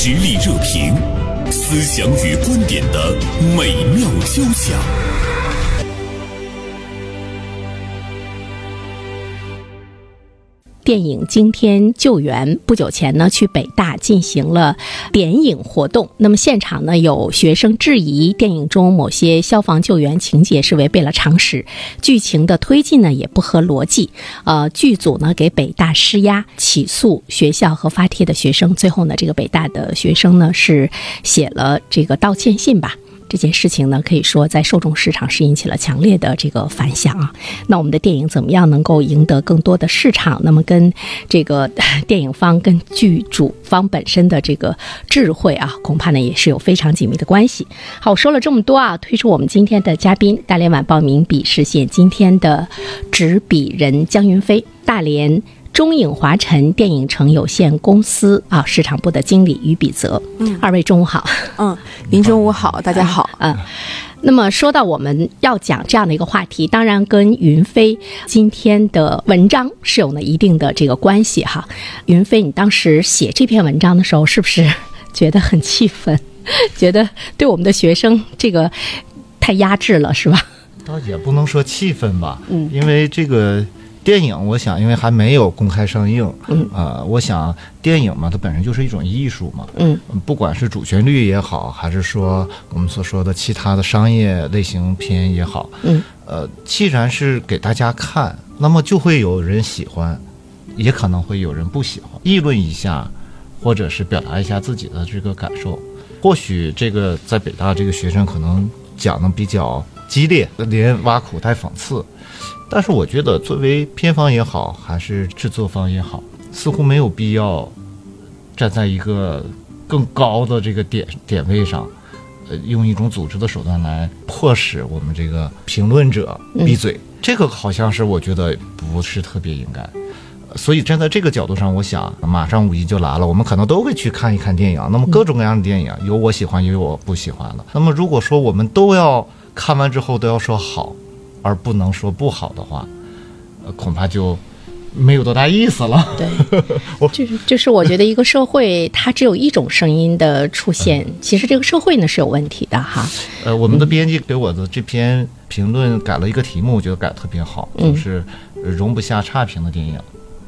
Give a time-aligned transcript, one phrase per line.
[0.00, 0.94] 实力热评，
[1.50, 3.16] 思想与观点的
[3.56, 5.07] 美妙交响。
[10.88, 14.74] 电影《惊天救援》不久前呢，去北大进行了
[15.12, 16.08] 点影活动。
[16.16, 21.66] 那么现场呢，有学生质疑电影中某些消防救援情节是违背了常识，
[22.00, 24.08] 剧情的推进呢也不合逻辑。
[24.44, 28.74] 呃，剧组呢给北大施压，起诉学校和发帖的学生。
[28.74, 30.88] 最后呢，这个北大的学生呢是
[31.22, 32.96] 写了这个道歉信吧。
[33.28, 37.32] 这件事情呢，可以说在受众市场是引起了强烈的这个反响啊。
[37.66, 40.40] 那我们的电影怎么样能够赢得更多的市场？
[40.42, 40.92] 那么跟
[41.28, 41.70] 这个
[42.06, 44.76] 电影方、跟剧组方本身的这个
[45.08, 47.66] 智慧啊，恐怕呢也是有非常紧密的关系。
[48.00, 52.66] 好，说了这么多啊，推出我们今天的嘉宾，大连晚报名笔视线今天的
[53.12, 55.42] 执笔人江云飞，大连。
[55.78, 61.24] 中影华晨电影城有限公司啊，市场部的经理于比泽，嗯，二位中午好，
[61.56, 61.78] 嗯，
[62.10, 63.56] 您中午好，大家好，嗯，
[64.22, 71.64] 那么说到我们要讲这样的一个话题，当然跟云飞今天的文章是有了一定的这个关系哈。
[72.06, 74.68] 云飞，你当时写这篇文章的时候，是不是
[75.12, 76.18] 觉得很气愤？
[76.76, 78.68] 觉得对我们的学生这个
[79.38, 80.44] 太压制了，是吧？
[80.84, 83.64] 倒也不能说气愤吧，嗯，因为这个。
[84.08, 100.18] 电影，我想，因为还没有公开上映，嗯，呃，我想电影嘛，它本身就是一种艺术嘛，嗯，不管是主旋律也好，还是说我们所说的其他的商业类型片也好，嗯，呃，既然是给大家看，那么就会有人喜欢，
[100.74, 103.06] 也可能会有人不喜欢，议论一下，
[103.62, 105.78] 或者是表达一下自己的这个感受。
[106.22, 112.04] 或许这个在北大这个学生可能讲的比较激烈，连挖苦带讽刺。
[112.70, 117.70] 但是我觉得，作为片方也好，还是制作方也好，似乎没有必要
[118.56, 119.44] 站在一个
[119.86, 121.86] 更高的这个点点位上，
[122.50, 126.98] 呃，用一种组织的手段来迫使我们这个评论者闭嘴。
[127.20, 129.88] 这个好像是我觉得不是特别应该。
[130.56, 134.88] 所以站在这个角度上，我想马上五一就来了，我们可能都会去看一看电影。
[134.90, 137.64] 那么各种各样的电影，有我喜欢，也有我不喜欢的。
[137.72, 139.26] 那么如果说我们都要
[139.58, 140.94] 看完之后都要说好。
[141.40, 142.84] 而不能说不好的话，
[143.64, 144.36] 呃，恐怕就
[144.92, 146.04] 没有多大意思了。
[146.18, 146.28] 对，
[147.12, 153.08] 就是就是我觉得一个社会它只有一种声音的出现，其实这个社会呢是有问题的哈。
[153.44, 158.22] 呃，我们的编辑给我的这篇评论改了一个题目，我觉得改的特别好，就是
[158.56, 159.96] 容不下差评的电影，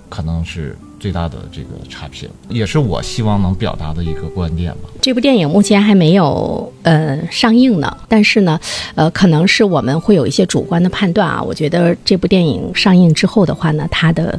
[0.09, 0.77] 可能是。
[1.01, 4.91] 最大的这个差评，也是我希望能表达的一个观点吧。
[5.01, 8.61] 这部电影目前还没有呃上映呢，但是呢，
[8.95, 11.43] 呃，可能是我们会有一些主观的判断啊。
[11.43, 14.39] 我觉得这部电影上映之后的话呢，它的。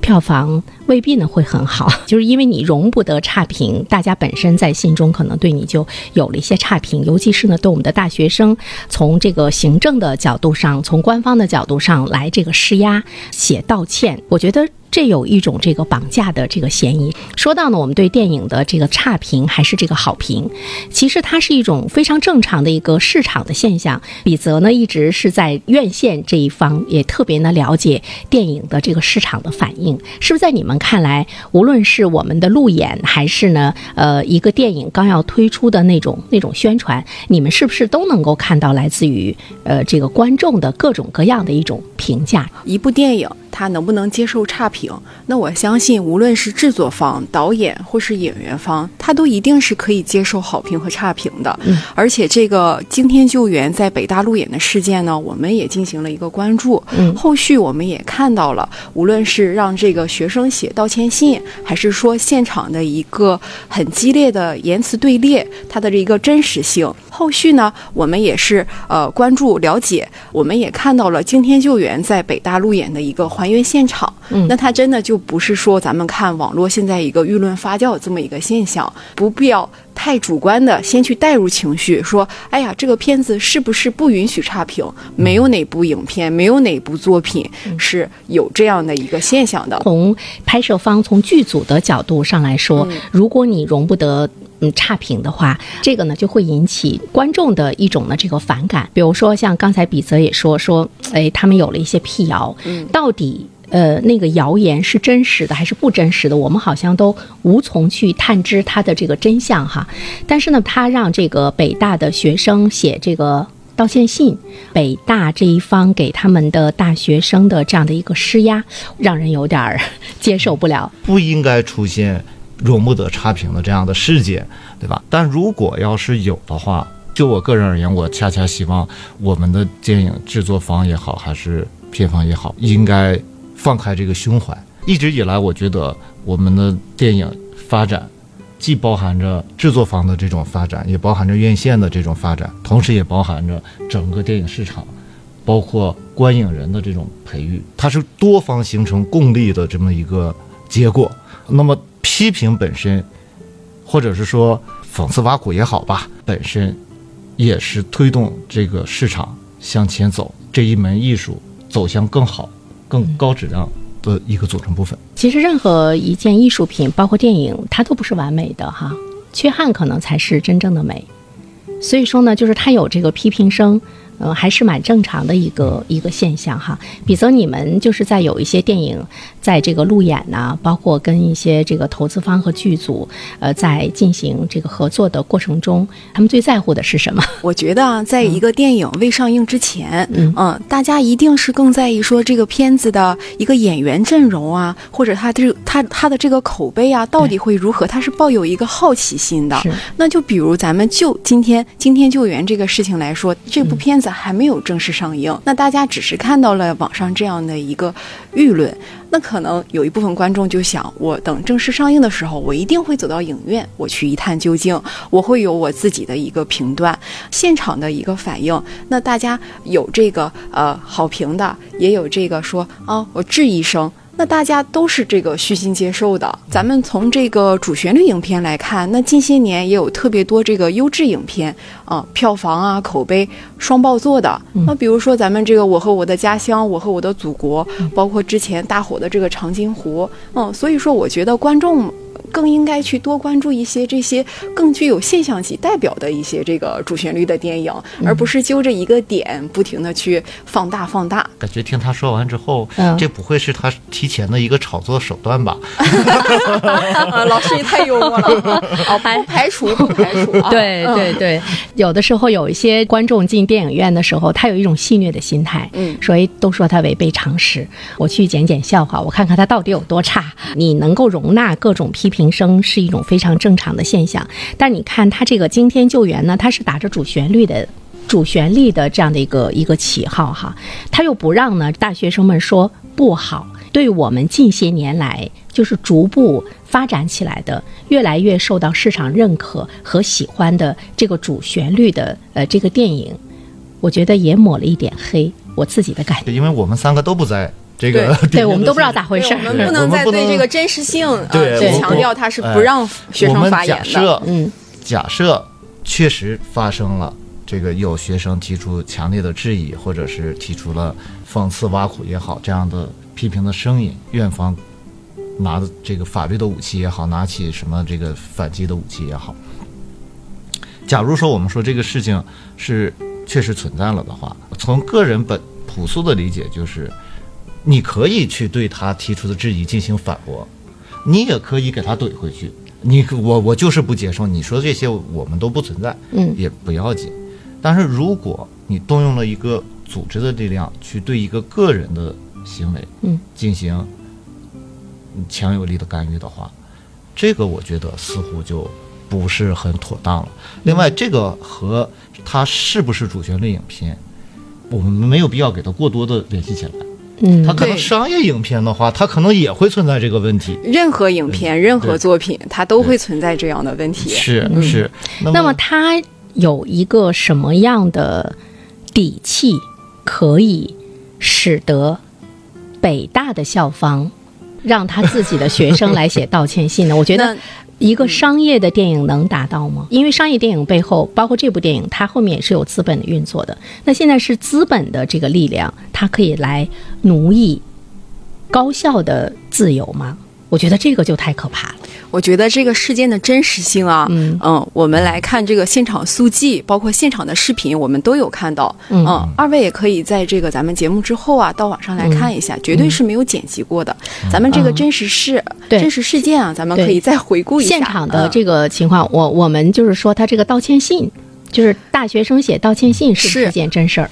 [0.00, 8.56] 票房未必呢会很好， 就是因为你容不得差评，大家本身在心中可能对你就有了一些差评，尤其是呢对我们的大学生，
[8.88, 17.14] 从这个行政的角度上，从官方的角度上来这个施压、写道歉，我觉得这有一种这个绑架的这个嫌疑。
[17.36, 20.48] 说到呢，我们对电影的这个差评还是这个好评，
[20.90, 24.00] 其实它是一种非常正常的一个市场的现象。
[24.24, 29.98] 李泽呢一直是在院线这一方，也特别呢了解电影的这个市场的反应。
[30.20, 42.50] 是不是在你们看来，无论是我们的路演，还是呢，呃，一个电影刚要推出的那种那种宣传，你们是不是都能够看到来自于呃这个观众的各种各样的一种评价？
[42.64, 43.28] 一部电影。
[43.50, 44.92] 他能不能接受差评？
[45.26, 51.58] 那我相信，无论是制作方、导演或是演员方，他都一定是可以接受好评和差评的。
[51.64, 56.82] 嗯，而且这个惊天救援在北大路演的事件呢，我们也进行了一个关注。
[56.96, 63.38] 嗯，后续我们也看到了，无论是让这个学生写道歉信，还是说现场的一个
[63.68, 66.92] 很激烈的言辞对列，它的这一个真实性。
[67.10, 74.12] 后续呢，我们也是呃关注了解，我们也看到了惊天救援在北大路演的一个还原现场。
[74.30, 84.84] 嗯，那它真的就不是说咱们看网络现在一个舆论发酵这么一个现象，不必要太主观的先去带入情绪，说哎呀这个片子是不是不允许差评？
[85.16, 89.80] 没有哪部影片，没有哪部作品是有这样的一个现象的。
[89.82, 90.14] 从
[90.44, 94.28] 拍摄方、从剧组的角度上来说，如果你容不得。
[94.60, 98.90] 嗯，差评的话，这个呢就会引起观众的一种呢这个反感。
[98.92, 102.52] 比如说，像刚才比泽也说说，哎，他们有了一些辟谣，
[102.90, 109.86] 到底呃那个谣言是真实的还是不真实的，我们好像都无从去探知它的这个真相哈。
[110.26, 114.36] 但是呢，他让这个北大的学生写这个道歉信，
[114.72, 118.64] 北大这一方给他们的大学生的这样的一个施压，
[118.98, 119.80] 让人有点儿
[120.20, 120.90] 接受不了。
[121.04, 122.24] 不应该出现。
[122.60, 124.44] 容不得差评的这样的事件，
[124.80, 125.00] 对吧？
[125.08, 128.84] 但如果要是有的话，就我个人而言，我恰恰希望
[129.20, 133.16] 我们的电影制作方也好，还是片方也好，应该
[133.58, 134.56] 放开这个胸怀。
[134.86, 135.94] 一直以来，我觉得
[136.24, 137.30] 我们的电影
[137.68, 138.08] 发展，
[138.58, 144.86] 既包含着制作方的这种发展，也包含着院线的这种发展，同时也包含着整个电影市场，
[145.44, 150.34] 包括观影人的这种培育，它是多方形成共利的这么一个
[150.68, 151.10] 结果。
[151.46, 153.04] 那么批评本身，
[153.84, 154.58] 或者是说
[154.94, 156.74] 讽刺挖苦也好吧，本身
[157.36, 162.48] 也是推动这个市场向前走这一门艺术走向更好、
[162.88, 163.68] 更高质量
[164.02, 164.98] 的一个组成部分。
[165.14, 168.92] 其实任何一件艺术品，包括电影，它都不是完美的哈，
[169.32, 171.04] 缺憾可能才是真正的美。
[171.80, 173.80] 所以说呢，就是它有这个批评声。
[174.20, 176.78] 嗯，还是蛮正常的一个一个现象哈。
[177.06, 179.00] 比则你们就是在有一些电影，
[179.40, 187.22] 在这个路演呐，包括跟一些这个投资方和剧组，呃，在进行这个合作的过程中，他们最在乎的是什么？
[187.42, 197.86] 我觉得啊，在一个电影未上映之前，嗯，大家一定是更在意说这个片子的一个演员阵容啊，或者他这他他的这个口碑啊，到底会如何？
[197.86, 199.56] 他是抱有一个好奇心的。
[199.96, 204.07] 那就比如咱们就今天今天救援这个事情来说，这部片子。
[204.10, 207.94] 还没有正式上映，那大家只是看到了网上这样的一个
[208.34, 208.76] 舆论，
[209.10, 216.98] 那可能有一部分观众就想，我等正式上映的时候，我一定会走到影院，我去一探究竟，我会有我自己的一个评断，
[217.30, 218.62] 现场的一个反应。
[218.88, 223.90] 那大家有这个呃好评的，也有这个说啊，我质疑声。
[224.18, 226.38] 那大家都是这个虚心接受的。
[226.50, 231.54] 咱们从这个主旋律影片来看，那近些年也有特别多这个优质影片
[231.84, 233.26] 啊，票房啊、口碑
[233.58, 234.42] 双爆座的。
[234.66, 240.02] 那比如说咱们这个《我和我的家乡》，《我和我的祖国》，包括之前大火的这个《长津湖》。
[240.34, 241.88] 嗯，所以说我觉得观众。
[242.32, 247.72] 更应该去多关注一些这些更具有现象级代表的一些这个主旋律的电影，
[248.04, 251.28] 而不是揪着一个点不停的去放大放大。
[251.38, 255.56] 感觉听他说完之后，这不会是他提前的一个炒作手段吧？
[257.28, 260.32] 老师你太幽默了，哦，不排除不排除。
[260.50, 261.42] 对对对，
[261.74, 267.66] 有的时候有一些观众进电影院的时候，他有一种戏谑的心态，嗯，所以都说他违背常识。
[267.96, 270.24] 我去捡捡笑话，我看看他到底有多差。
[270.54, 272.17] 你能够容纳各种批评。
[272.18, 277.66] 平生是一种非常正常的现象，但你看他这个惊天救援呢，他是打着主旋律的
[278.08, 280.52] 主旋律的这样的一个一个旗号哈，
[280.90, 293.14] 他又不让呢大学生们说不好，对我们近些年来就是逐步发展起来的，越来越受到市场认可和喜欢的这个主旋律的呃这个电影，
[293.80, 297.52] 我觉得也抹了一点黑，我自己的感觉，因为我们三个都不在。
[297.78, 304.20] 这个对 我们都不知道咋回事，我们不能再对这个真实性去强调，他是不让学生发言的。
[304.26, 304.50] 嗯，
[304.84, 305.46] 假设
[305.84, 307.14] 确实发生了
[307.46, 310.92] 这个有学生提出强烈的质疑，或者是提出了
[311.32, 314.56] 讽刺挖苦也好这样的批评的声音，院方
[315.38, 319.32] 拿的这个法律的武器也好，拿起什么这个反击的武器也好。
[320.84, 322.20] 假如说我们说这个事情
[322.56, 322.92] 是
[323.24, 326.90] 确实存在了的话，从个人本朴素的理解就是。
[327.64, 330.46] 你可以去对他提出的质疑进行反驳，
[331.06, 332.50] 你也可以给他怼回去。
[332.80, 337.12] 你我我就是不接受你说这些，我们都不存在，嗯，也不要紧。
[337.60, 343.84] 但是如果你动用了一个组织的力量去对一个个人的行为，嗯，进行
[345.28, 346.50] 强有力的干预的话，
[347.16, 348.70] 这个我觉得似乎就
[349.08, 350.28] 不是很妥当了。
[350.62, 351.90] 另外，这个和
[352.24, 353.98] 他是不是主旋律影片，
[354.70, 356.72] 我们没有必要给他过多的联系起来。
[357.20, 360.58] 嗯，它可能商业影片的话，它可能也会存在这个问题。
[360.62, 364.10] 任何影片、任何作品，它都会存在这样的问题。
[364.10, 364.90] 是是。
[365.22, 366.02] 那么，它
[366.34, 368.36] 有一个什么样的
[368.94, 369.54] 底气，
[370.04, 370.74] 可以
[371.18, 371.98] 使得
[372.80, 374.10] 北大的校方
[374.62, 376.96] 让他自己的学生来写道歉信呢？
[376.96, 377.36] 我觉得。
[377.78, 379.86] 一个商业的电影能达到吗？
[379.90, 383.56] 因为商业电影背后，包括这部电影，它后面也是有资本的运作的。
[383.84, 386.68] 那现在是资本的这个力量，它可以来
[387.02, 387.60] 奴役
[388.50, 390.18] 高效的自由吗？
[390.48, 391.74] 我觉得这个就太可怕了。
[392.10, 398.74] 我觉得这个事件的真实性啊，嗯，我们来看这个现场速记，包括现场的视频，我们都有看到。
[398.88, 399.04] 嗯，
[399.36, 403.94] 二位也可以在这个咱们节目之后啊，到网上来看一下，绝对是没有剪辑过的。
[404.32, 409.06] 咱们这个真实事、真实事件啊，咱们可以再回顾一下现场的这个情况。
[409.12, 411.10] 我我们就是说，他这个道歉信，
[411.52, 414.10] 就是大学生写道歉信，是件真事儿？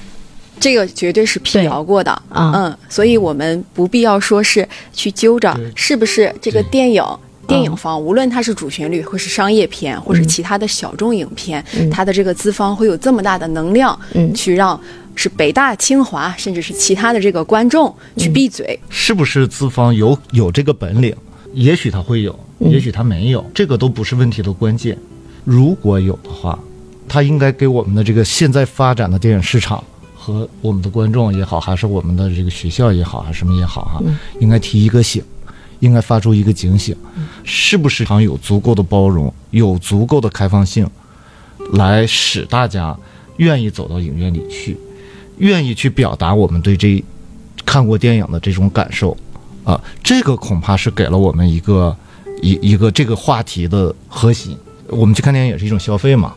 [0.58, 2.10] 这个绝对是辟谣过的。
[2.28, 7.02] 啊，嗯，所以我们不必要说是去揪着是不是这个电影
[7.46, 14.34] 电影方，无论它是主旋律，或是商业片，或是其他的小众影片，它的这个资方会有这么大的能量，嗯。
[14.34, 14.78] 去让
[15.14, 18.78] 是北大、清华，甚至是其他的这个观众去闭嘴。
[18.90, 21.14] 是不是资方有有这个本领？
[21.54, 24.98] 也许他会有，也许他没有，这个都不是问题的关键。
[25.44, 26.58] 如果有的话，
[27.08, 29.82] 他应该给我们的这个现在发展的电影市场
[30.26, 34.02] 和我们的观众也好，还是我们的这个学校也好，还是什么也好哈，
[34.40, 35.22] 应该提一个醒，
[35.78, 36.96] 应该发出一个警醒，
[37.44, 40.84] 是不是常有足够的包容，有足够的开放性，
[41.74, 42.96] 来使大家
[43.36, 44.76] 愿意走到影院里去，
[45.38, 47.00] 愿意去表达我们对这
[47.64, 49.16] 看过电影的这种感受。
[49.62, 51.96] 啊，这个恐怕是给了我们一个
[52.42, 54.56] 一一个这个话题的核心。
[54.88, 56.34] 我们去看电影也是一种消费嘛，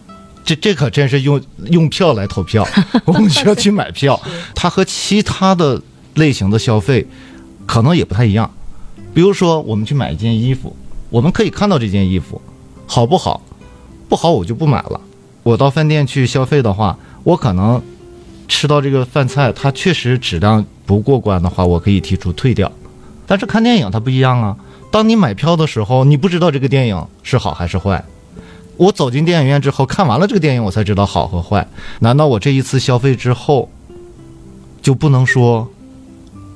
[0.49, 1.39] 这这可真是用
[1.69, 2.67] 用票来投票，
[3.05, 4.19] 我们需要去买票，
[4.55, 5.79] 它和其他的
[6.15, 7.05] 类型的消费
[7.67, 8.49] 可能也不太一样。
[9.13, 10.75] 比如说，我们去买一件衣服，
[11.11, 12.41] 我们可以看到这件衣服
[12.87, 13.43] 好不好，
[14.07, 14.99] 不好我就不买了。
[15.43, 17.79] 我到饭店去消费的话，我可能
[18.47, 22.71] 吃到这个饭菜，它确实质量不过关的话，我可以提出退掉。
[23.27, 24.57] 但是看电影它不一样啊，
[24.89, 28.03] 当你买票的时候，你不知道这个电影是好还是坏。
[28.79, 31.67] 我走进电影院之后，看完了这个电影，我才知道好和坏。
[31.99, 33.69] 难道我这一次消费之后，
[34.81, 35.67] 就不能说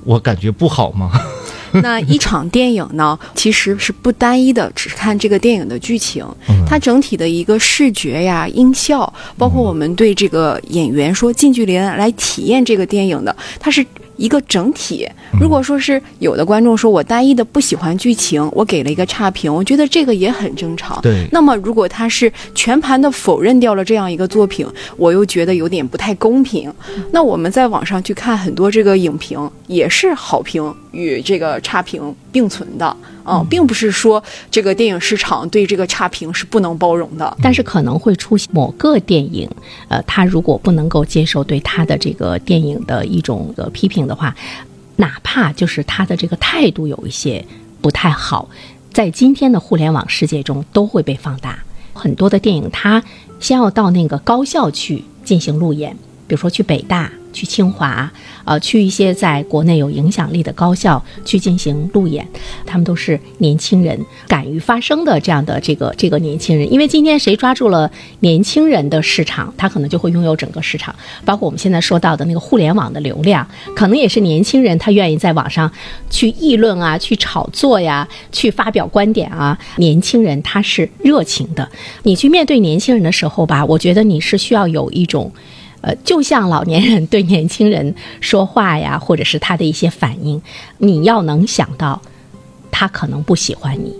[0.05, 1.11] 我感觉不好吗？
[1.83, 13.85] 那一场电影呢，其实是不单一的，只看这个电影的剧情，嗯它整体的一个视觉呀、音效，包括我们对这个演员说近距离来体验这个电影的，它是。
[14.15, 15.07] 一个整体，
[15.39, 21.01] 如果说是有的观众说我单一的不喜欢剧情，我给了一个差评，我觉得这个也很正常。
[21.01, 24.65] 对那么如果他是全盘的否认掉了这样一个作品，
[24.97, 26.71] 我又觉得有点不太公平。
[27.11, 37.37] 那我们在网上去看很多这个影评，也是好评与这个差评并存的啊、并不是说这个电影市场对这个差评是不能包容的。
[37.41, 39.49] 但是可能会出现某个电影，
[39.87, 44.35] 呃，他如果不能够接受对他的这个电影的一种呃批评的话，
[44.97, 47.45] 哪怕就是他的这个态度有一些
[47.81, 48.49] 不太好，
[48.91, 51.57] 在今天的互联网世界中都会被放大。
[51.93, 53.01] 很多的电影，他
[53.39, 55.95] 先要到那个高校去进行路演，
[56.27, 58.09] 比如说去北大、去清华，
[58.45, 62.25] 呃，去一些在国内有影响力的高校去进行路演，
[62.65, 66.71] 他们都是年轻人，敢于发声的这样的这个这个年轻人。
[66.71, 75.69] 因为今天谁抓住了年轻人的市场，他可能就会拥有整个市场，包括我们现在说到的那个互联网的流量，可能也是年轻人他愿意在网上
[76.09, 79.57] 去议论啊，去炒作呀，去发表观点啊。
[79.77, 81.67] 年轻人他是热情的，
[82.03, 85.31] 你去面对年轻人的时候吧，我觉得你是需要有一种。
[85.83, 90.41] 呃，就像老年人对年轻人说话呀，或者是他的一些反应，
[90.77, 92.01] 你要能想到，
[92.71, 93.93] 他可能不喜欢你，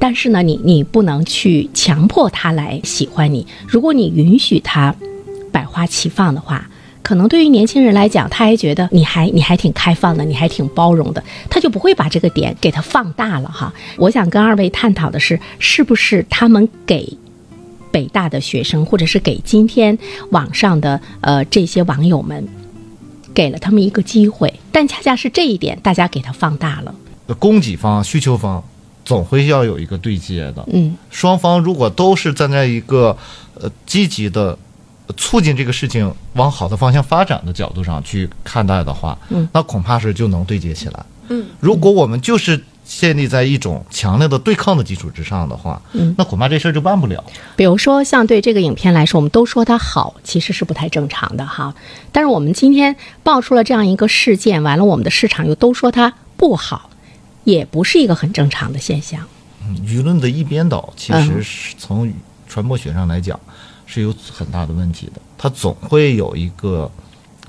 [0.00, 3.46] 但是呢，你你不能去强迫他来喜欢你。
[3.68, 4.92] 如果你允许他
[5.52, 6.68] 百花齐放的话，
[7.02, 13.72] 可能对于年轻人来讲，他还觉得你还你还挺开放的，你还挺包容的，他就不会把这个点给他放大了哈。
[13.96, 17.16] 我想跟二位探讨的是，是不是他们给
[17.92, 19.96] 北大的学生，或者是给今天
[20.30, 22.48] 网上的呃这些网友们，
[23.32, 26.92] 给了他们一个机会，但恰恰是这一点，大家给它放大了。
[27.38, 28.62] 供给方、需求方
[29.04, 30.64] 总会要有一个对接的。
[30.72, 33.16] 嗯，双方如果都是站在一个
[33.54, 34.58] 呃积极的
[35.16, 41.06] 促进这个事情往好的方向发展的角度上去看待的话，嗯，那恐怕是就能对接起来。
[41.28, 42.62] 嗯，如果我们就是
[43.00, 47.24] 建立在一种强烈的对抗的基础之上的话，嗯，那恐怕这事儿就办不了。
[47.56, 51.74] 比如说，像对这个影片来说，我们都说它好，其实是不太正常的哈。
[52.12, 56.90] 但是我们今天爆出了这样一个事件，完了我们的市场又都说它不好，
[57.44, 59.20] 也不是一个很正常的现象。
[59.64, 62.12] 嗯舆论的一边倒，其嗯实是从
[62.48, 63.38] 传播学上来讲
[63.86, 65.20] 是有很大的问题的。
[65.38, 66.90] 它总会有一个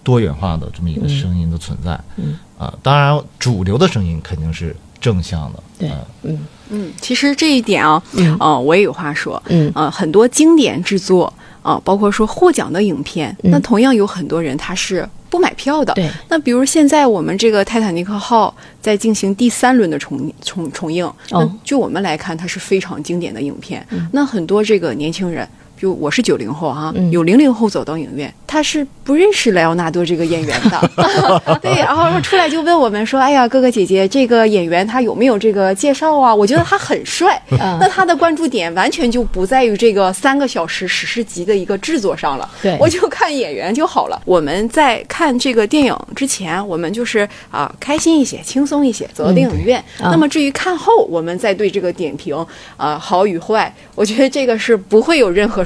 [0.03, 1.99] 多元化的这么一个声音的存在。
[2.15, 5.63] 嗯啊，当然主流的声音肯定是正向的。
[5.77, 9.41] 对呃嗯嗯，其实这一点啊，嗯呃，我也有话说。
[9.49, 11.31] 嗯呃，很多经典制作
[11.61, 15.93] 啊、包括说获奖的影片，嗯那同样有很多人他是不买票的。
[15.93, 23.85] 对，那比如现在我们这个《泰坦尼克号》在进行第三轮的重重重映，那哦就我们来看，它是非常经典的影片。
[23.91, 25.47] 嗯那很多这个年轻人，
[25.83, 30.91] 就我是九零后啊，嗯有零零后走到影院，他他是不认识莱奥纳多这个演员的，
[31.59, 36.33] 对，然后出来就问我们说：“哎呀，哥哥姐姐，这个演员他有没有这个介绍啊？
[36.33, 44.21] 我觉得他很帅。”那他的关注点完全就不在于这个三个小时史诗级的一个制作上了，对，我就看演员就好了。
[44.23, 49.83] 我们在看这个电影之前，我们就是啊开心一些、轻松一些，走到电影院。
[49.99, 52.35] 那么至于看后，我们再对这个点评
[52.77, 55.65] 啊好与坏，我觉得这个是不会有任何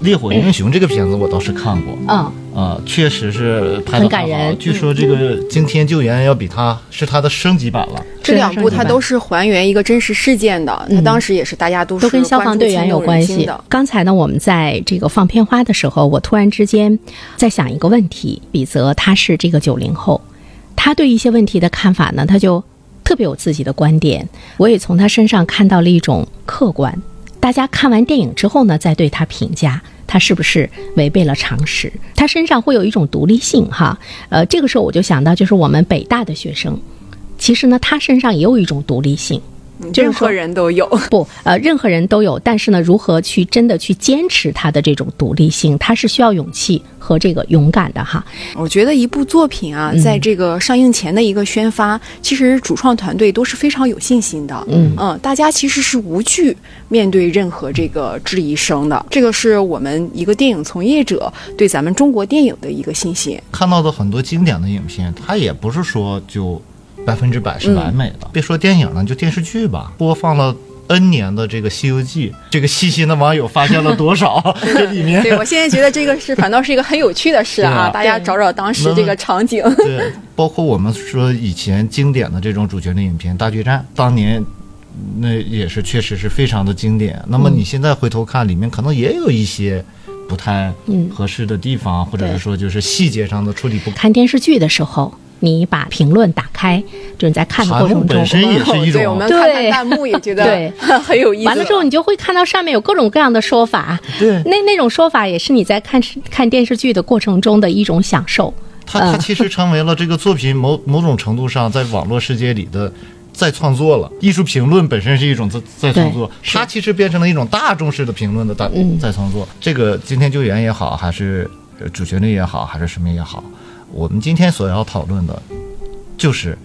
[0.00, 4.56] 烈火英雄》这个片子我倒是看过，嗯啊，确实是拍的很感人。
[4.58, 8.02] 据说这个《惊天救援》要比它是它的升级版了。
[8.22, 13.64] 这两部它都是还原一个真实事件的，它当时也是大家都都跟消防队员有关系的。
[13.68, 16.98] 刚才呢，我们在这个放片花的时候，我突然之间
[17.36, 20.20] 在想一个问题：比泽他是这个九零后，
[20.74, 22.62] 他对一些问题的看法呢，他就
[23.04, 24.26] 特别有自己的观点。
[24.56, 26.96] 我也从他身上看到了一种客观。
[27.46, 31.92] 大家看完电影之后呢，再对他评价，他是不是违背了常识？
[32.16, 33.96] 他身上会有一种独立性，哈，
[34.30, 36.76] 呃，这个时候我就想到，就是我们北大的学生，
[37.38, 39.40] 其实呢，他身上也有一种独立性。
[39.94, 48.24] 任何人都有 不呃，任何人都有，但是呢，如何去真的去坚持他的这种独立性，他是需要勇气和这个勇敢的哈。
[48.54, 54.66] 我觉得一部作品啊，在这个上映前的一个宣发，其实主创团队都是非常有信心的。
[54.68, 56.56] 嗯嗯，大家其实是无惧
[56.88, 59.06] 面对任何这个质疑声的。
[59.10, 63.40] 这个是我们一个电影从业者对咱们中国电影的一个信心。
[63.52, 66.60] 看到的很多经典的影片，它也不是说就。
[67.06, 70.54] 百分之百是完美的，别说电影了，就电视剧吧，播放了
[70.88, 74.42] N 年的这个《西游记》，这个细心的网友发现了多少？
[74.62, 77.88] 这里面，对我现在觉得这个是反倒是一个很有趣的事啊！
[77.90, 79.62] 大家找找当时这个场景。
[79.76, 84.44] 对，包括我们说以前经典的这种主角的影片《大决战》，当年
[85.18, 87.22] 那也是确实是非常的经典。
[87.28, 89.84] 那么你现在回头看，里面可能也有一些
[90.28, 90.72] 不太
[91.12, 93.90] 合适的地方，或者是说就是细节上的处理不。
[93.92, 95.12] 看电视剧的时候。
[95.40, 96.82] 你把评论打开，
[97.18, 101.46] 就是在看的过程中，本身也是一种，对，我们看看弹幕也觉得对 很有意思。
[101.46, 108.52] 完了之后，你就会看到上面有各种各样的说法，对，那那种说法也是你在看看电视剧的过程中的一种享受。
[108.86, 112.90] 它它其实成为了这个作品某某种程度上在网络世界里的
[113.32, 114.10] 再创作了。
[114.20, 118.70] 艺术评论本身是一种再再创作，它其实变成了一种大众式的评论的大
[119.00, 119.46] 再创作。
[119.60, 121.50] 这个今天救援也好，还是
[121.92, 123.42] 主旋律也好，还是什么也好。
[123.92, 125.42] 我们今天所要讨论的，
[126.18, 126.56] 就是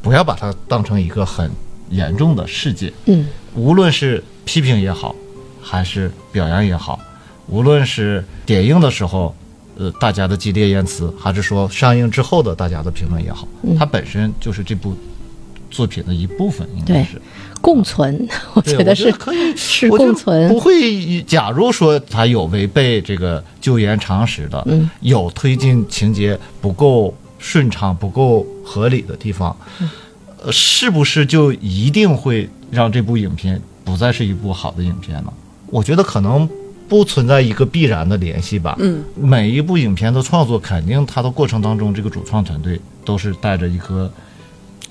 [0.00, 1.50] 不要把它当成一个很
[1.90, 2.92] 严重的事件。
[3.06, 5.14] 嗯，无论是批评也好，
[5.60, 6.98] 还是表扬也好，
[7.46, 9.34] 无论是点映的时候，
[9.76, 13.46] 呃，大家的激烈言辞，还是说上映之后的大家的评论也好，
[13.78, 14.96] 它本身就是这部
[15.70, 17.20] 作品的一部分，应该是。
[17.62, 21.22] 共存，我觉得是可以是共存，不会。
[21.22, 29.56] 假如说他有违背这个救援常识的，嗯，有推进情节不够顺畅、不够合理的地方，
[30.42, 35.32] 呃，是不是就一定会让这部影片不再是一部好的影片呢？
[35.70, 36.46] 我觉得可能
[36.88, 38.76] 不存在一个必然的联系吧。
[38.80, 44.12] 嗯，每一部影片的创作，肯定它的过程当中，这个主创团队都是带着一颗。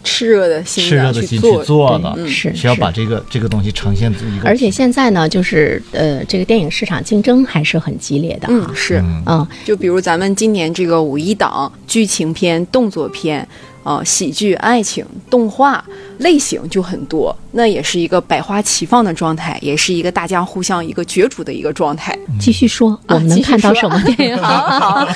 [0.04, 4.48] 炽热的心，炽热的心去做的，是需要把这个这个东西呈现一个。
[4.48, 8.68] 而且现在呢，就是呃，这个电影市场竞争还是很激烈的嗯。
[8.76, 13.48] 是，嗯，就比如咱们今年这个五一档剧情片、动作片。
[13.84, 15.84] 啊，喜剧、爱情、动画
[16.22, 22.18] 类型就很多，那也是一个百花齐放的状态，也是一个大家互相一个角逐的一个状态。
[22.40, 24.38] 继续说，我们能看到什么电影？
[24.42, 25.08] 好，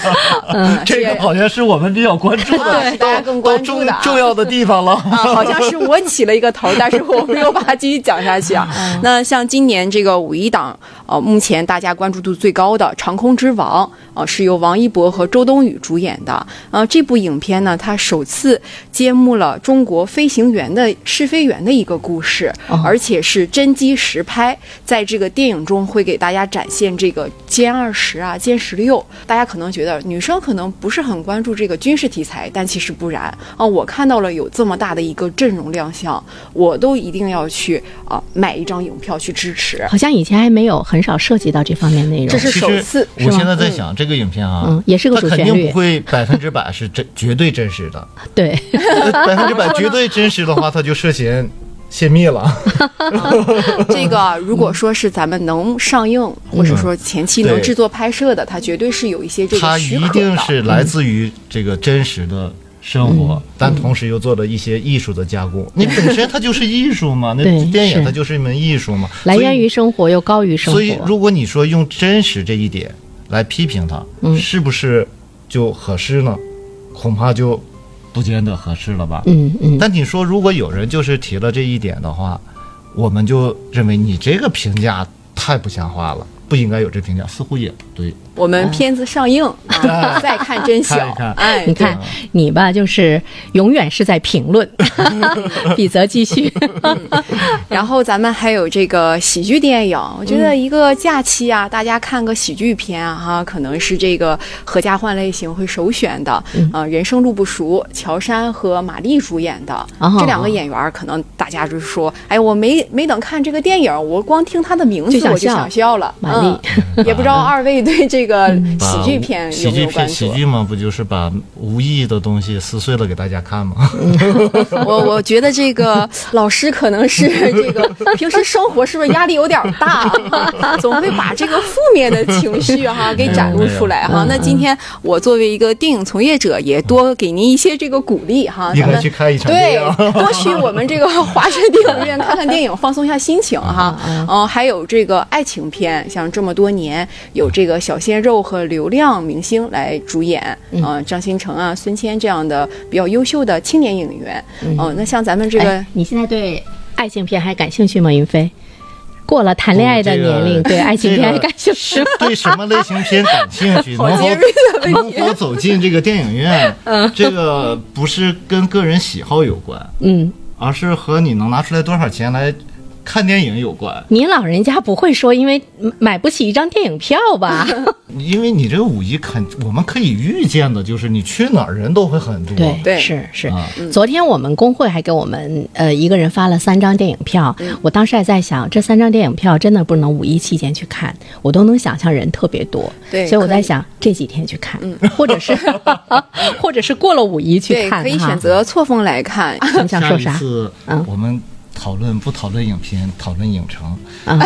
[0.50, 4.94] 嗯，这个好像是我们比较关注的， 大家更关注的重要的地方了。
[4.94, 8.68] 啊，好像是我起了一个头，但是我没有把它继续讲下去啊。
[9.02, 13.90] 那像今年这个五一档，呃，目前大家关注度最高的《长空之王》
[14.20, 16.46] 啊，是由王一博和周冬雨主演的。
[16.72, 18.60] 呃，这部影片呢，它首次。
[18.92, 22.52] 揭幕了中国飞行员的试飞员的一个故事，
[22.84, 24.58] 而且是真机实拍。
[24.84, 29.04] 在这个电影中，会给大家展现这个歼二十啊、歼十六。
[29.26, 33.24] 大家可能觉得女生可能不是很关注这个军事题材，但其实不然
[33.58, 33.66] 啊。
[33.66, 39.86] 我看到了有这么大的一个阵容亮相，我都一定要去啊买一张影票去支持。
[39.88, 43.08] 好像以前还没有很少涉及到这方面内容，这是首次。
[43.16, 48.08] 我现在在想这个影片啊，嗯，也是个主旋律，肯定不会百分之百是真绝对真实的。
[48.34, 48.56] 对。
[49.26, 51.50] 百分之百绝对真实的话，他就涉嫌
[51.90, 52.46] 泄密了。
[53.90, 60.38] 这个如果说是咱们能上映，或者说前期能制作拍摄的，它绝对是有一些这个许可一定。
[60.38, 65.66] 是来自于这个真实的生活，但同时又做了一些艺术的加工。
[65.74, 70.80] 你本身它就是艺术嘛，那电影它就是一门艺术嘛，来源于生活又高于生活。
[70.80, 72.94] 所以，如果你说用真实这一点
[73.30, 75.08] 来批评它，嗯是不是
[75.50, 76.36] 就合适呢？
[76.94, 77.62] 恐怕就
[78.16, 79.22] 不见得合适了吧。
[79.26, 82.40] 嗯嗯，但你说，如果有人就是提了这一点的话，
[82.96, 88.14] 我们就认为你这个评价太不像话了，不应该有这评价，似乎也不对。
[88.36, 91.32] 我们片子上映啊， 再看真看晓一看。
[91.34, 91.98] 哎，你看
[92.34, 93.22] 你吧，就是
[93.54, 94.70] 永远是在评论。
[95.76, 96.52] 比泽继续。
[97.70, 106.44] 然后咱们还有这个喜剧电影，我觉得一个假期啊，大家看个喜剧片啊，哈，可能是这个合家欢类型会首选的。
[106.74, 116.14] 呃，人生路不熟，乔杉和马丽主演的、哦这两个演员，可能大家就是说，哎，我没没等看这个电影，我光听他的名字就我就想笑了。
[116.20, 116.34] 马
[117.06, 120.34] 也不知道 二位对这个喜剧片有喜剧没有关片，喜注？
[120.34, 123.76] 剧嘛，不就是把无意义的东西撕碎了给大家看吗？
[124.86, 130.12] 我我觉得这个老师可能是这个平时生活是不是压力有点大，
[130.80, 134.26] 总会把这个负面的情绪哈给展露出来哈。
[134.28, 143.98] 那今天我作为一个电影从业者，也多给您一些这个鼓励哈，咱们去看一场电对。，多去我们这个华山电影院看看电影，放松一下心情哈。
[144.28, 154.44] 嗯，还有这个爱情片，像这么多年有这个小鲜肉和流量明星来主演，嗯，张新成啊、孙谦这样的比较优秀的青年演员。
[154.62, 156.62] 嗯，那像咱们这个哎，你现在对
[156.96, 158.12] 爱情片还感兴趣吗？
[158.12, 158.50] 云飞？
[159.28, 162.06] 过了谈恋爱的这个年龄，对爱情片还感兴趣吗？
[162.20, 164.30] 对什么类型片感兴趣， 能否
[164.88, 172.54] 能否走进这个电影院，嗯这个不是跟个人喜好有关，嗯，而是和你能拿出来多少钱来
[173.06, 174.04] 看电影有关。
[174.10, 175.62] 您老人家不会说因为
[176.00, 177.66] 买不起一张电影票吧？
[178.18, 182.56] 因为你这个五一肯，我们可以预见的，就是你去哪儿人都会很多。
[182.56, 183.48] 对，对是是。
[183.50, 194.80] 啊昨天我们工会还给我们呃一个人发了三张电影票，我当时还在想，这三张电影票真的不能五一期间去看，我都能想象人特别多，对所以我在想这几天去看，
[195.16, 195.56] 或者是
[196.62, 198.40] 或者是过了五一去，看，哈可以选。
[198.40, 199.58] 择错峰来看。
[199.82, 200.34] 你想说啥？
[200.34, 201.42] 一次嗯我们
[201.76, 203.86] 讨论不讨论影片，讨论影城。
[204.26, 204.40] 啊，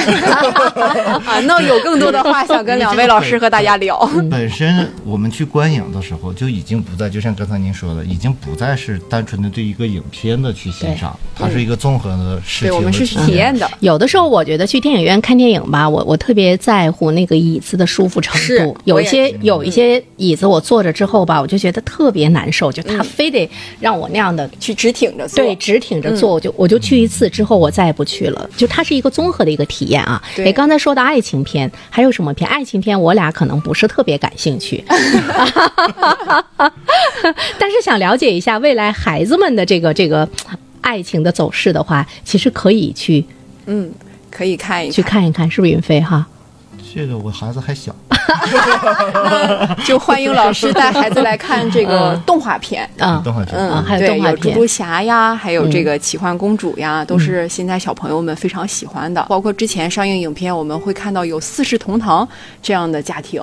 [1.46, 3.98] 那有更多的话想跟两位老师和大家聊。
[4.30, 13.58] 本身我们去观影的时候就已经不再，就像刚才您说的，已经不再是单纯的对一个影片的去欣赏，它是一个综合的事对，我们是去体验。
[13.58, 13.70] 的。
[13.80, 18.78] 有的时候我觉得去电影院看电影吧，我我特别在乎那个椅子的舒服程是度。
[18.84, 28.48] 有一些有一些椅子我坐着之后吧，我就觉得特别难受，就他非得让我那样的去直挺着坐，对，直挺着坐，我就我就去一次之后，我再也不去了。
[28.56, 30.22] 就它是一个综合的一个体验啊。
[30.36, 32.48] 对哎，刚才说的爱情片，还有什么片？
[32.48, 34.84] 爱情片我俩可能不是特别感兴趣，
[37.58, 40.30] 但是想了解一下未来孩子们的这个这个
[40.82, 43.26] 爱情的走势的话，其实可以去
[43.66, 43.92] 嗯，
[44.30, 46.28] 可以看一去看一看，是不是云飞哈？
[46.94, 47.96] 这个我孩子还小，
[49.86, 52.90] 就欢迎老师带孩子来看这个动画片。
[52.98, 54.48] 啊等会儿嗯，啊还有，动画片。
[54.48, 59.24] 有猪猪侠呀，还有这个奇幻公主呀，都是现在小朋友们非常喜欢的。
[59.30, 62.28] 包括之前上映影片，我们会看到有四世同堂
[62.62, 63.40] 这样的家庭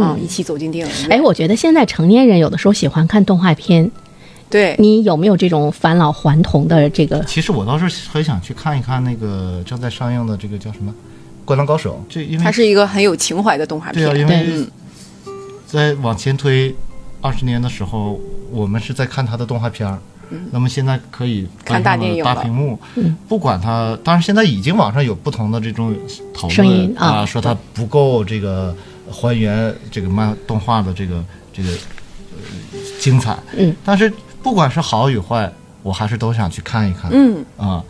[0.00, 1.18] 啊，一起走进电影院。
[1.18, 3.90] 哎，我觉得现在成年人有的时候喜欢看动画片，
[4.48, 7.22] 对，你有没有这种返老还童的这个？
[7.24, 10.90] 其实我倒是很想去看一看那个正在上映的这个叫什么
[11.46, 14.04] 《灌篮高手》，这因为它是一个很有情怀的动画片。
[14.04, 14.66] 对啊，因为
[15.66, 16.74] 在往前推
[17.22, 19.98] 二十年的时候，我们是在看他的动画片儿。
[20.50, 22.34] 那么现在可以嗯看大电影了。
[22.34, 22.76] 大屏幕，
[23.28, 25.96] 不管它，当然现在已经网上有不同的这种
[26.34, 27.24] 讨声音论啊。
[27.24, 28.74] 说它不够这个
[29.08, 35.52] 还原这个漫动画的这个这个呃精彩，嗯，但是不管是好与坏，
[35.84, 37.80] 我还是都想去看一看，嗯，啊，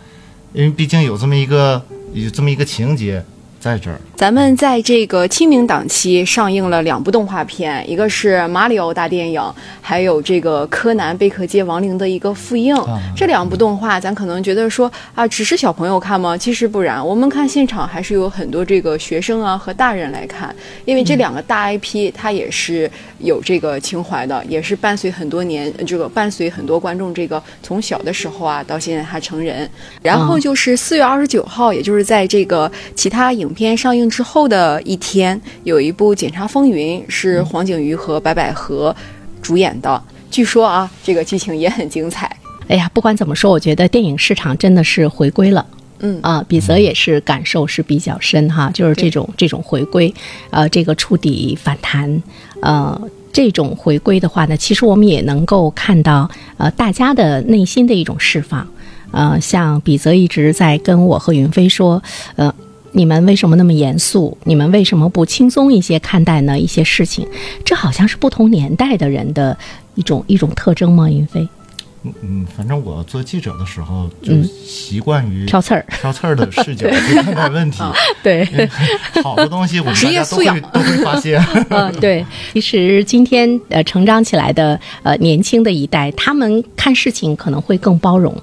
[0.52, 3.24] 因为毕竟有这么一个有这么一个情节
[3.66, 9.40] 在这儿，咱们在这个清明档期上映了两部动画片，一个是《马里奥大电影》，
[9.80, 12.76] 还有这个《柯南：贝壳街亡灵》的一个复映。
[12.76, 16.38] 啊这两部动画，咱可能觉得说啊，只是小朋友看吗？
[16.38, 29.68] 其实不然，我们看现场还是有很多这个学生啊和大人来看，因为这两个大 IP 它也是有这个情怀的，也是伴随很多年，这个伴随很多观众这个从小的时候啊到现在他成人。
[30.02, 38.94] 然后就是四月二十九号，也就是在这个其他影片上映之后的一天，有一部《检察风云》是黄景瑜和白百合
[39.40, 40.02] 主演的。
[40.30, 42.30] 据说啊，这个剧情也很精彩。
[42.68, 45.64] 哎呀，不管怎么说，我觉得电影市场真的是回归了。
[46.00, 50.12] 嗯啊，比泽也是感受是比较深哈，就是这种这种回归，
[50.50, 52.22] 呃，这个触底反弹，
[52.66, 53.00] 呃，
[53.32, 58.66] 这种回归的话呢，其实我们也能够看到，呃，大家的内心的一种释放。
[59.12, 62.02] 呃，像比泽一直在跟我和云飞说，
[62.34, 62.52] 呃，
[62.90, 64.36] 你们为什么那么严肃？
[64.42, 66.58] 你们为什么不轻松一些看待呢？
[66.58, 67.24] 一些事情，
[67.64, 69.56] 这好像是不同年代的人的
[69.94, 71.08] 一种一种特征吗？
[71.08, 71.48] 云飞
[72.22, 77.82] 嗯，反正我做记者的时候就习惯于挑刺儿，挑刺儿的视角 去看待问题。
[78.22, 78.46] 对，
[79.22, 81.44] 好的东西我们职大家都业素养会都会发现。
[81.70, 88.34] 嗯， 对，其实今天呃成长起来的呃年轻的一代，他们看事情可能会更包容，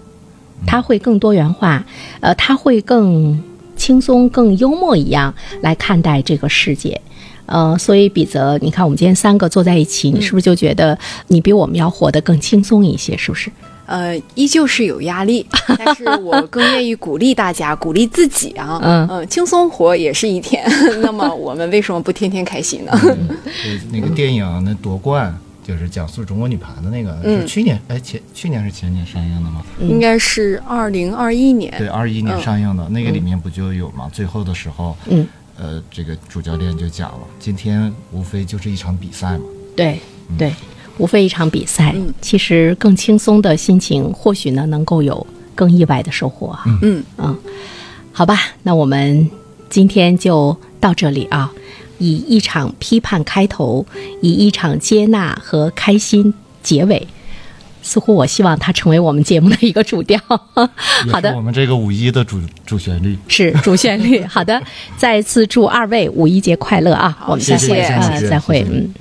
[0.65, 1.83] 他会更多元化，
[2.19, 3.41] 呃，他会更
[3.75, 6.99] 轻松、更幽默一样来看待这个世界。
[7.45, 13.17] 呃，所以比泽，你看我们今天三个坐在一起，你是不是就觉得你比我们要活得更轻松一些？
[13.17, 13.51] 是不是？
[13.85, 15.45] 呃，依旧是有压力，
[15.77, 18.79] 但是我更愿意鼓励大家，鼓励自己啊。
[18.81, 20.63] 嗯轻松活也是一天。
[21.03, 22.97] 那么我们为什么不天天开心呢？
[23.01, 29.61] 对那个电影那夺冠就是讲述中国女排的那个，嗯是去年哎前去年是前年上映的吗？
[29.81, 31.73] 应该是二零二一年。
[31.77, 34.09] 对，二一年上映的那个里面不就有吗？
[34.13, 39.45] 最后的时候，嗯，呃，这个主教练就讲了，今天无非就是一场比赛嘛。
[39.75, 39.99] 对
[40.37, 40.53] 对，
[40.97, 46.63] 无非一场比赛，嗯其实更轻松的心情，或许呢能够有更意外的收获啊。
[46.81, 47.37] 嗯嗯，
[48.11, 49.29] 好吧，那我们
[49.69, 51.51] 今天就到这里啊，
[51.99, 53.85] 以一场批判开头，
[54.21, 57.07] 以一场接纳和开心结尾。
[57.83, 60.19] 似乎我希望它成为我们节目的一个主调。
[61.11, 63.15] 好的我，们这个五一的主主旋律。
[63.27, 64.23] 是主旋律。
[64.23, 64.59] 好的，
[64.97, 67.15] 再次祝二位五一节快乐啊！
[67.27, 67.75] 我们再会，谢
[68.19, 68.93] 谢再会，嗯。